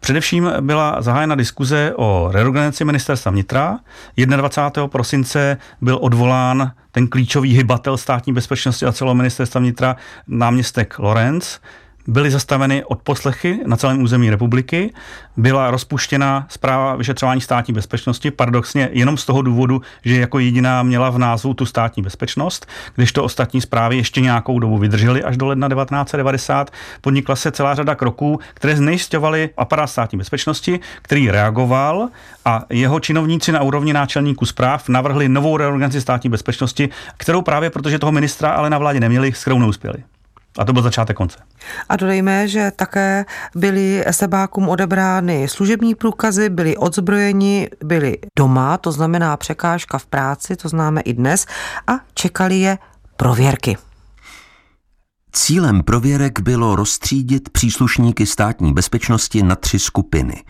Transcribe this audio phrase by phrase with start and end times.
[0.00, 3.78] Především byla zahájena diskuze o reorganizaci ministerstva vnitra.
[4.16, 4.88] 21.
[4.88, 11.60] prosince byl odvolán ten klíčový hybatel státní bezpečnosti a celého ministerstva vnitra náměstek Lorenz
[12.08, 14.92] byly zastaveny odposlechy na celém území republiky,
[15.36, 21.10] byla rozpuštěna zpráva vyšetřování státní bezpečnosti, paradoxně jenom z toho důvodu, že jako jediná měla
[21.10, 25.46] v názvu tu státní bezpečnost, když to ostatní zprávy ještě nějakou dobu vydržely až do
[25.46, 26.70] ledna 1990.
[27.00, 32.08] Podnikla se celá řada kroků, které znejisťovaly aparát státní bezpečnosti, který reagoval
[32.44, 37.98] a jeho činovníci na úrovni náčelníků zpráv navrhli novou reorganizaci státní bezpečnosti, kterou právě protože
[37.98, 40.17] toho ministra ale na vládě neměli, s kterou neuspěli.
[40.58, 41.38] A to byl začátek konce.
[41.88, 43.24] A dodejme, že také
[43.54, 50.68] byly sebákům odebrány služební průkazy, byli odzbrojeni, byli doma, to znamená překážka v práci, to
[50.68, 51.46] známe i dnes,
[51.86, 52.78] a čekali je
[53.16, 53.76] prověrky.
[55.32, 60.42] Cílem prověrek bylo rozstřídit příslušníky státní bezpečnosti na tři skupiny.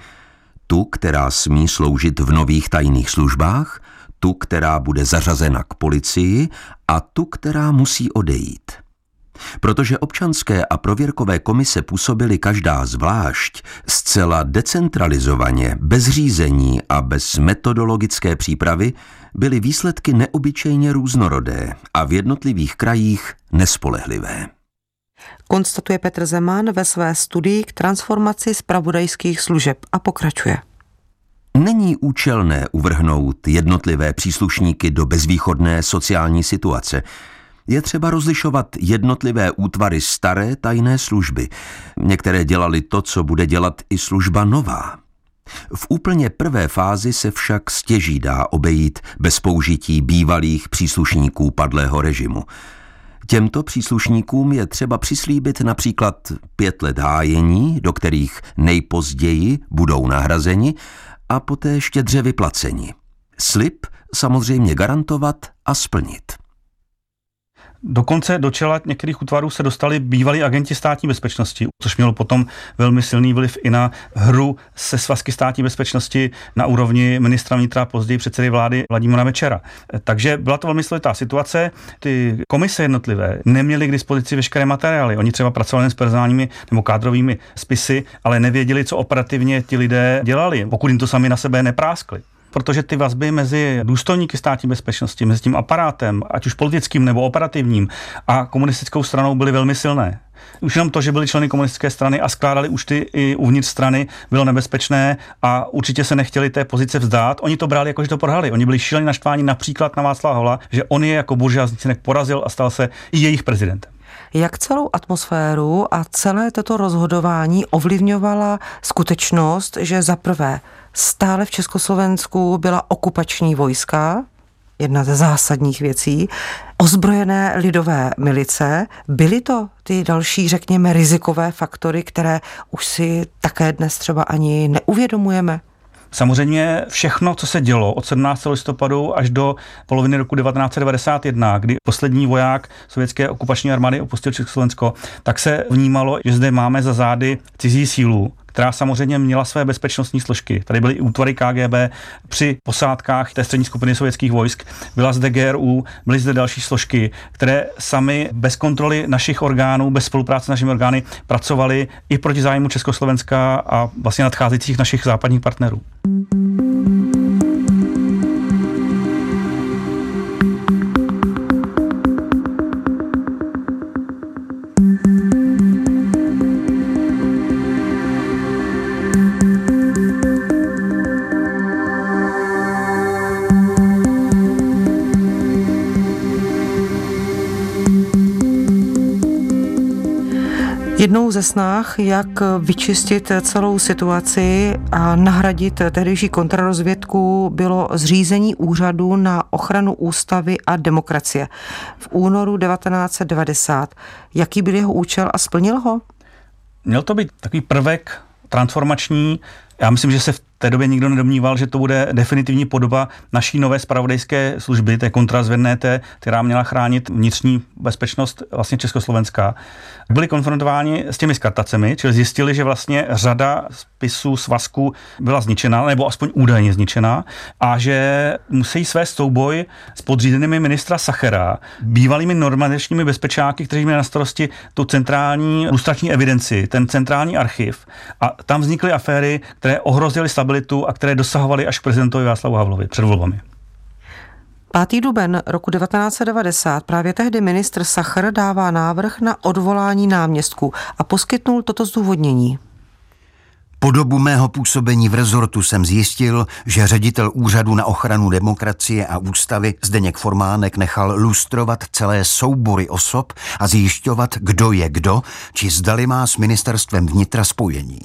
[0.66, 3.80] Tu, která smí sloužit v nových tajných službách,
[4.20, 6.48] tu, která bude zařazena k policii
[6.88, 8.72] a tu, která musí odejít.
[9.60, 18.36] Protože občanské a prověrkové komise působily každá zvlášť, zcela decentralizovaně, bez řízení a bez metodologické
[18.36, 18.92] přípravy,
[19.34, 24.46] byly výsledky neobyčejně různorodé a v jednotlivých krajích nespolehlivé.
[25.48, 30.58] Konstatuje Petr Zeman ve své studii k transformaci spravodajských služeb a pokračuje.
[31.58, 37.02] Není účelné uvrhnout jednotlivé příslušníky do bezvýchodné sociální situace.
[37.68, 41.48] Je třeba rozlišovat jednotlivé útvary staré tajné služby.
[42.00, 44.98] Některé dělali to, co bude dělat i služba nová.
[45.74, 52.44] V úplně prvé fázi se však stěží dá obejít bez použití bývalých příslušníků padlého režimu.
[53.26, 60.74] Těmto příslušníkům je třeba přislíbit například pět let hájení, do kterých nejpozději budou nahrazeni,
[61.28, 62.94] a poté štědře vyplaceni.
[63.40, 66.47] Slib samozřejmě garantovat a splnit.
[67.82, 72.46] Dokonce do čela některých útvarů se dostali bývalí agenti státní bezpečnosti, což mělo potom
[72.78, 78.18] velmi silný vliv i na hru se svazky státní bezpečnosti na úrovni ministra vnitra, později
[78.18, 79.60] předsedy vlády Vladimira Večera.
[80.04, 81.70] Takže byla to velmi složitá situace.
[82.00, 85.16] Ty komise jednotlivé neměly k dispozici veškeré materiály.
[85.16, 90.66] Oni třeba pracovali s personálními nebo kádrovými spisy, ale nevěděli, co operativně ti lidé dělali,
[90.70, 95.40] pokud jim to sami na sebe nepráskli protože ty vazby mezi důstojníky státní bezpečnosti, mezi
[95.40, 97.88] tím aparátem, ať už politickým nebo operativním,
[98.26, 100.20] a komunistickou stranou byly velmi silné.
[100.60, 104.44] Už jenom to, že byli členy komunistické strany a skládali účty i uvnitř strany, bylo
[104.44, 107.40] nebezpečné a určitě se nechtěli té pozice vzdát.
[107.42, 108.50] Oni to brali jako, že to prohrali.
[108.50, 112.48] Oni byli šíleni naštváni například na Václava Havla, že on je jako buržázník porazil a
[112.48, 113.92] stal se i jejich prezidentem.
[114.34, 120.60] Jak celou atmosféru a celé toto rozhodování ovlivňovala skutečnost, že za prvé
[120.98, 124.24] stále v Československu byla okupační vojska,
[124.78, 126.28] jedna ze zásadních věcí,
[126.78, 128.86] ozbrojené lidové milice.
[129.08, 132.40] Byly to ty další, řekněme, rizikové faktory, které
[132.70, 135.60] už si také dnes třeba ani neuvědomujeme?
[136.10, 138.46] Samozřejmě všechno, co se dělo od 17.
[138.46, 139.54] listopadu až do
[139.86, 146.32] poloviny roku 1991, kdy poslední voják sovětské okupační armády opustil Československo, tak se vnímalo, že
[146.32, 150.62] zde máme za zády cizí sílu, která samozřejmě měla své bezpečnostní složky.
[150.64, 151.74] Tady byly útvary KGB
[152.28, 154.64] při posádkách té střední skupiny sovětských vojsk,
[154.96, 160.44] byla zde GRU, byly zde další složky, které sami bez kontroly našich orgánů, bez spolupráce
[160.44, 165.80] s našimi orgány pracovaly i proti zájmu Československa a vlastně nadcházejících našich západních partnerů.
[191.08, 192.26] Jednou ze snách, jak
[192.58, 201.48] vyčistit celou situaci a nahradit tehdejší kontrarozvědku, bylo zřízení úřadu na ochranu ústavy a demokracie
[201.98, 203.94] v únoru 1990.
[204.34, 206.00] Jaký byl jeho účel a splnil ho?
[206.84, 209.40] Měl to být takový prvek transformační.
[209.80, 213.58] Já myslím, že se v té době nikdo nedomníval, že to bude definitivní podoba naší
[213.58, 219.54] nové spravodajské služby, té kontrazvedné, té, která měla chránit vnitřní bezpečnost vlastně Československá.
[220.10, 226.06] Byli konfrontováni s těmi skartacemi, čili zjistili, že vlastně řada spisů svazků byla zničena, nebo
[226.06, 227.24] aspoň údajně zničena,
[227.60, 234.04] a že musí své souboj s podřízenými ministra Sachera, bývalými normalizačními bezpečáky, kteří měli na
[234.04, 237.86] starosti tu centrální lustrační evidenci, ten centrální archiv.
[238.20, 240.47] A tam vznikly aféry, které ohrozily stabilitu
[240.86, 243.40] a které dosahovaly až k prezidentovi Václavu Havlovi před volbami.
[244.86, 245.00] 5.
[245.00, 251.84] duben roku 1990 právě tehdy ministr Sachr dává návrh na odvolání náměstků a poskytnul toto
[251.84, 252.58] zdůvodnění.
[253.80, 259.18] Po dobu mého působení v rezortu jsem zjistil, že ředitel úřadu na ochranu demokracie a
[259.18, 266.06] ústavy Zdeněk Formánek nechal lustrovat celé soubory osob a zjišťovat, kdo je kdo, či zdali
[266.06, 268.00] má s ministerstvem vnitra spojení.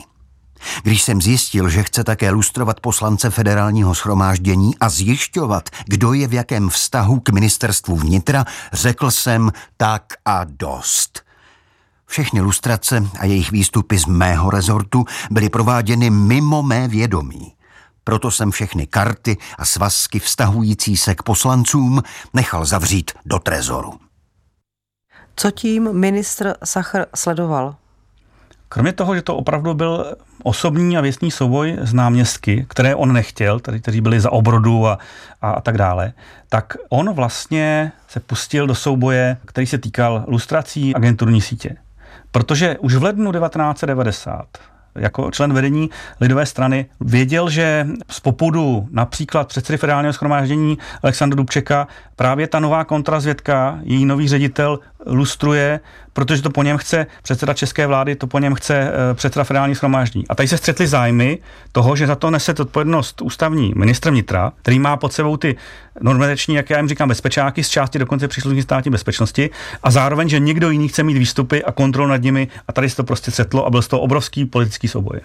[0.83, 6.33] Když jsem zjistil, že chce také lustrovat poslance federálního schromáždění a zjišťovat, kdo je v
[6.33, 11.23] jakém vztahu k ministerstvu vnitra, řekl jsem tak a dost.
[12.05, 17.53] Všechny lustrace a jejich výstupy z mého rezortu byly prováděny mimo mé vědomí.
[18.03, 22.03] Proto jsem všechny karty a svazky vztahující se k poslancům
[22.33, 23.93] nechal zavřít do trezoru.
[25.35, 27.75] Co tím ministr Sachr sledoval?
[28.73, 33.59] Kromě toho, že to opravdu byl osobní a věcný souboj s náměstky, které on nechtěl,
[33.59, 34.99] tedy, kteří byli za obrodu a,
[35.41, 36.13] a, a tak dále,
[36.49, 41.75] tak on vlastně se pustil do souboje, který se týkal lustrací agenturní sítě.
[42.31, 44.45] Protože už v lednu 1990
[44.95, 45.89] jako člen vedení
[46.21, 52.83] lidové strany věděl, že z popudu například předsedy federálního schromáždění Aleksandra Dubčeka právě ta nová
[52.83, 55.79] kontrazvědka, její nový ředitel lustruje,
[56.13, 59.75] protože to po něm chce předseda české vlády, to po něm chce eh, předseda federální
[59.75, 60.27] schromáždění.
[60.27, 61.37] A tady se střetly zájmy
[61.71, 65.55] toho, že za to nese odpovědnost ústavní ministr vnitra, který má pod sebou ty
[66.01, 69.49] normateční, jak já jim říkám, bezpečáky, z části dokonce příslušní státní bezpečnosti
[69.83, 72.95] a zároveň, že někdo jiný chce mít výstupy a kontrolu nad nimi a tady se
[72.95, 75.19] to prostě střetlo a byl z toho obrovský politický souboj.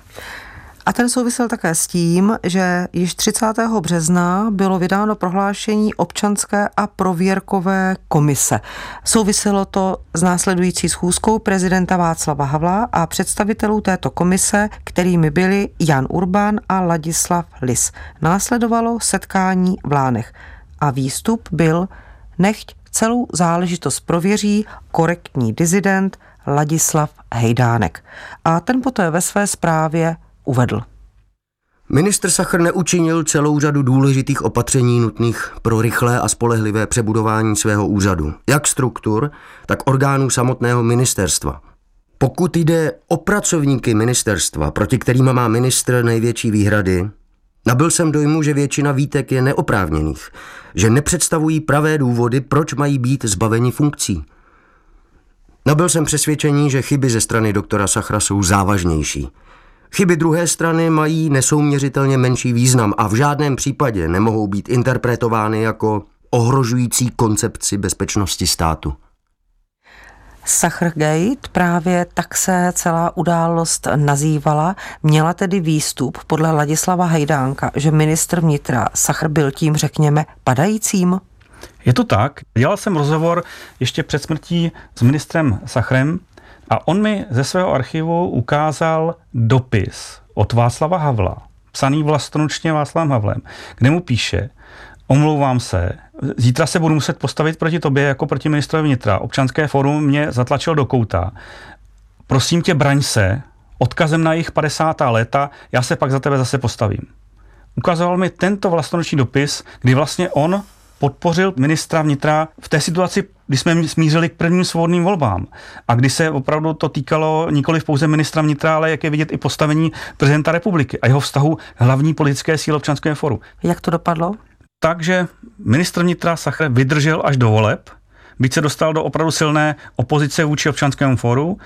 [0.88, 3.46] A ten souvisel také s tím, že již 30.
[3.80, 8.60] března bylo vydáno prohlášení občanské a prověrkové komise.
[9.04, 16.06] Souviselo to s následující schůzkou prezidenta Václava Havla a představitelů této komise, kterými byli Jan
[16.10, 17.92] Urban a Ladislav Lis.
[18.22, 20.32] Následovalo setkání v Lánech
[20.80, 21.88] a výstup byl,
[22.38, 28.04] nechť celou záležitost prověří korektní dizident Ladislav Hejdánek.
[28.44, 30.16] A ten poté ve své zprávě
[30.48, 30.80] uvedl.
[31.92, 38.34] Ministr Sachr neučinil celou řadu důležitých opatření nutných pro rychlé a spolehlivé přebudování svého úřadu,
[38.48, 39.30] jak struktur,
[39.66, 41.60] tak orgánů samotného ministerstva.
[42.18, 47.10] Pokud jde o pracovníky ministerstva, proti kterým má ministr největší výhrady,
[47.66, 50.30] nabil jsem dojmu, že většina výtek je neoprávněných,
[50.74, 54.24] že nepředstavují pravé důvody, proč mají být zbaveni funkcí.
[55.66, 59.28] Nabil jsem přesvědčení, že chyby ze strany doktora Sachra jsou závažnější–
[59.94, 66.02] Chyby druhé strany mají nesouměřitelně menší význam a v žádném případě nemohou být interpretovány jako
[66.30, 68.94] ohrožující koncepci bezpečnosti státu.
[70.44, 78.40] Sachrgate, právě tak se celá událost nazývala, měla tedy výstup podle Ladislava Hajdánka, že ministr
[78.40, 81.20] vnitra Sachr byl tím, řekněme, padajícím?
[81.84, 82.40] Je to tak.
[82.58, 83.44] Dělal jsem rozhovor
[83.80, 86.20] ještě před smrtí s ministrem Sachrem
[86.70, 91.36] a on mi ze svého archivu ukázal dopis od Václava Havla,
[91.72, 93.42] psaný vlastnoručně Václavem Havlem,
[93.76, 94.50] kde mu píše,
[95.06, 95.92] omlouvám se,
[96.36, 99.18] zítra se budu muset postavit proti tobě jako proti ministrovi vnitra.
[99.18, 101.32] Občanské fórum mě zatlačil do kouta.
[102.26, 103.42] Prosím tě, braň se,
[103.78, 105.00] odkazem na jejich 50.
[105.00, 107.00] léta, já se pak za tebe zase postavím.
[107.76, 110.62] Ukazoval mi tento vlastnoruční dopis, kdy vlastně on
[110.98, 115.46] podpořil ministra vnitra v té situaci, kdy jsme smířili k prvním svobodným volbám
[115.88, 119.36] a kdy se opravdu to týkalo nikoli pouze ministra vnitra, ale jak je vidět i
[119.36, 123.40] postavení prezidenta republiky a jeho vztahu hlavní politické síly občanského foru.
[123.62, 124.34] Jak to dopadlo?
[124.80, 125.26] Takže
[125.58, 127.90] ministr vnitra Sachre vydržel až do voleb,
[128.38, 131.58] byť se dostal do opravdu silné opozice vůči občanskému foru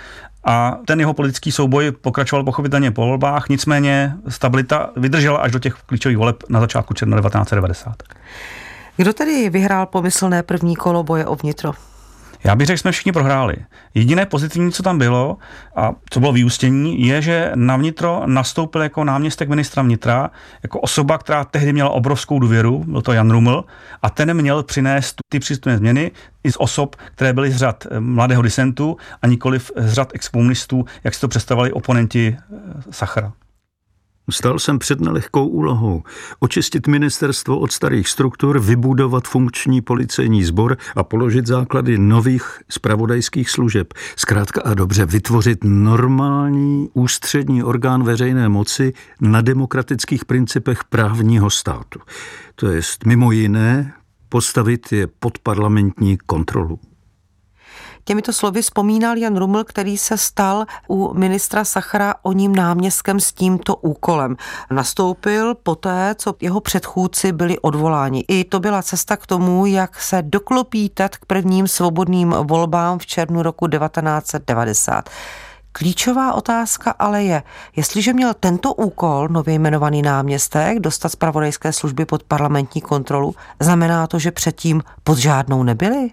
[0.45, 5.75] a ten jeho politický souboj pokračoval pochopitelně po volbách, nicméně stabilita vydržela až do těch
[5.75, 8.03] klíčových voleb na začátku června 1990.
[8.97, 11.73] Kdo tedy vyhrál pomyslné první kolo boje o vnitro?
[12.45, 13.57] Já bych řekl, že jsme všichni prohráli.
[13.95, 15.37] Jediné pozitivní, co tam bylo
[15.77, 20.31] a co bylo vyústění, je, že na vnitro nastoupil jako náměstek ministra vnitra,
[20.63, 23.65] jako osoba, která tehdy měla obrovskou důvěru, byl to Jan Ruml,
[24.03, 26.11] a ten měl přinést ty přístupné změny
[26.45, 30.85] i z osob, které byly z řad eh, mladého disentu a nikoli z řad exkomunistů,
[31.05, 32.57] jak si to představovali oponenti eh,
[32.91, 33.33] Sachara.
[34.31, 36.03] Stal jsem před nelehkou úlohou
[36.41, 43.95] očistit ministerstvo od starých struktur, vybudovat funkční policejní sbor a položit základy nových spravodajských služeb.
[44.17, 52.01] Zkrátka a dobře vytvořit normální ústřední orgán veřejné moci na demokratických principech právního státu.
[52.55, 53.95] To jest mimo jiné
[54.29, 56.79] postavit je pod parlamentní kontrolu.
[58.05, 63.33] Těmito slovy vzpomínal Jan Ruml, který se stal u ministra Sachara o ním náměstkem s
[63.33, 64.37] tímto úkolem.
[64.71, 68.25] Nastoupil poté, co jeho předchůdci byli odvoláni.
[68.29, 73.43] I to byla cesta k tomu, jak se doklopítat k prvním svobodným volbám v červnu
[73.43, 75.11] roku 1990.
[75.73, 77.43] Klíčová otázka ale je,
[77.77, 84.19] jestliže měl tento úkol nově jmenovaný náměstek dostat zpravodajské služby pod parlamentní kontrolu, znamená to,
[84.19, 86.11] že předtím pod žádnou nebyli?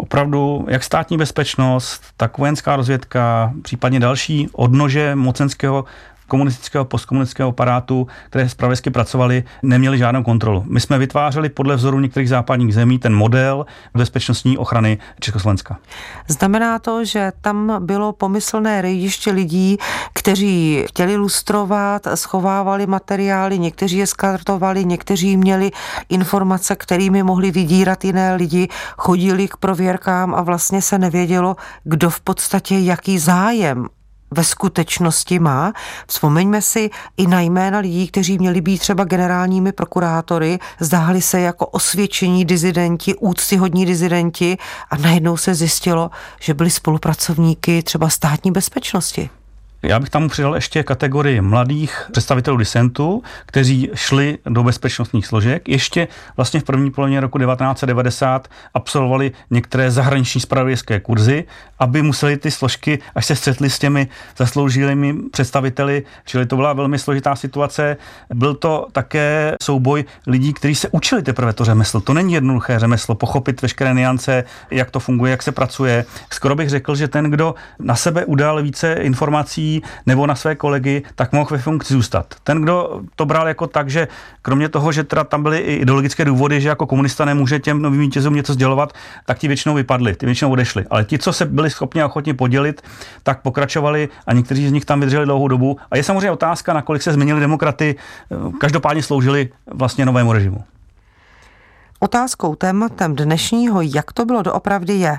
[0.00, 5.84] Opravdu jak státní bezpečnost, tak vojenská rozvědka, případně další odnože mocenského
[6.30, 10.64] komunistického, postkomunistického aparátu, které zpravodajsky pracovali, neměli žádnou kontrolu.
[10.66, 15.78] My jsme vytvářeli podle vzoru některých západních zemí ten model bezpečnostní ochrany Československa.
[16.28, 19.78] Znamená to, že tam bylo pomyslné rejdiště lidí,
[20.12, 25.70] kteří chtěli lustrovat, schovávali materiály, někteří je skartovali, někteří měli
[26.08, 32.20] informace, kterými mohli vydírat jiné lidi, chodili k prověrkám a vlastně se nevědělo, kdo v
[32.20, 33.88] podstatě jaký zájem
[34.30, 35.72] ve skutečnosti má.
[36.06, 41.66] Vzpomeňme si i na jména lidí, kteří měli být třeba generálními prokurátory, zdáli se jako
[41.66, 44.58] osvědčení dizidenti, úctyhodní dizidenti
[44.90, 49.30] a najednou se zjistilo, že byli spolupracovníky třeba státní bezpečnosti.
[49.82, 55.68] Já bych tam přidal ještě kategorii mladých představitelů disentu, kteří šli do bezpečnostních složek.
[55.68, 61.44] Ještě vlastně v první polovině roku 1990 absolvovali některé zahraniční spravodajské kurzy,
[61.78, 66.98] aby museli ty složky, až se střetli s těmi zasloužilými představiteli, čili to byla velmi
[66.98, 67.96] složitá situace.
[68.34, 72.00] Byl to také souboj lidí, kteří se učili teprve to řemeslo.
[72.00, 76.04] To není jednoduché řemeslo, pochopit veškeré niance, jak to funguje, jak se pracuje.
[76.30, 79.69] Skoro bych řekl, že ten, kdo na sebe udal více informací,
[80.06, 82.34] nebo na své kolegy, tak mohl ve funkci zůstat.
[82.44, 84.08] Ten, kdo to bral jako tak, že
[84.42, 88.00] kromě toho, že teda tam byly i ideologické důvody, že jako komunista nemůže těm novým
[88.00, 88.92] vítězům něco sdělovat,
[89.26, 90.84] tak ti většinou vypadli, ty většinou odešli.
[90.90, 92.82] Ale ti, co se byli schopni a ochotni podělit,
[93.22, 95.78] tak pokračovali a někteří z nich tam vydrželi dlouhou dobu.
[95.90, 97.96] A je samozřejmě otázka, nakolik se změnili demokraty,
[98.60, 100.64] každopádně sloužili vlastně novému režimu.
[102.00, 105.18] Otázkou tématem dnešního, jak to bylo doopravdy je,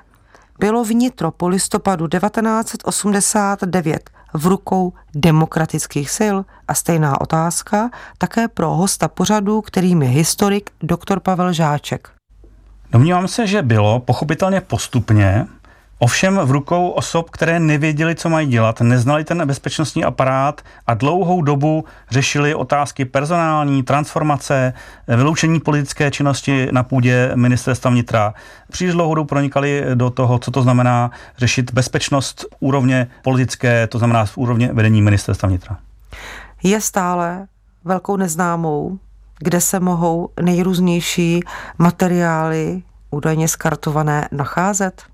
[0.59, 9.07] bylo vnitro po listopadu 1989 v rukou demokratických sil a stejná otázka také pro hosta
[9.07, 11.19] pořadu, kterým je historik dr.
[11.19, 12.09] Pavel Žáček.
[12.91, 15.45] Domnívám se, že bylo pochopitelně postupně,
[16.03, 21.41] Ovšem v rukou osob, které nevěděli, co mají dělat, neznali ten bezpečnostní aparát a dlouhou
[21.41, 24.73] dobu řešili otázky personální, transformace,
[25.07, 28.33] vyloučení politické činnosti na půdě ministerstva vnitra.
[28.71, 34.25] Příliš dlouhou dobu pronikali do toho, co to znamená řešit bezpečnost úrovně politické, to znamená
[34.25, 35.77] v úrovně vedení ministerstva vnitra.
[36.63, 37.47] Je stále
[37.85, 38.99] velkou neznámou,
[39.39, 41.39] kde se mohou nejrůznější
[41.77, 45.10] materiály údajně skartované nacházet?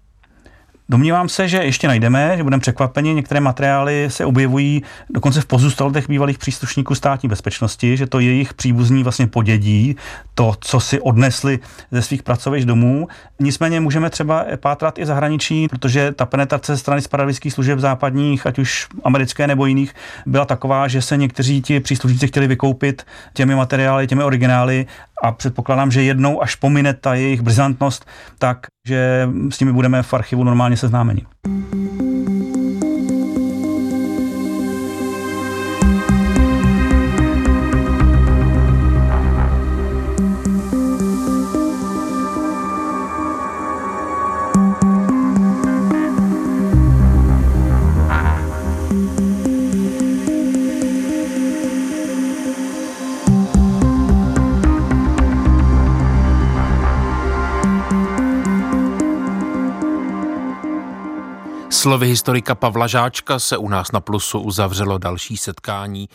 [0.89, 3.13] Domnívám se, že ještě najdeme, že budeme překvapeni.
[3.13, 9.03] Některé materiály se objevují dokonce v pozůstalých bývalých příslušníků státní bezpečnosti, že to jejich příbuzní
[9.03, 9.95] vlastně podědí,
[10.35, 11.59] to, co si odnesli
[11.91, 13.07] ze svých pracovišť domů.
[13.39, 18.87] Nicméně můžeme třeba pátrat i zahraničí, protože ta penetrace strany spravedlických služeb západních, ať už
[19.03, 19.93] americké nebo jiných,
[20.25, 24.85] byla taková, že se někteří ti příslušníci chtěli vykoupit těmi materiály, těmi originály
[25.23, 28.05] a předpokládám, že jednou, až pomine ta jejich brizantnost,
[28.39, 31.25] tak že s nimi budeme v archivu normálně seznámeni.
[61.87, 66.09] Slovy historika Pavla Žáčka se u nás na Plusu uzavřelo další setkání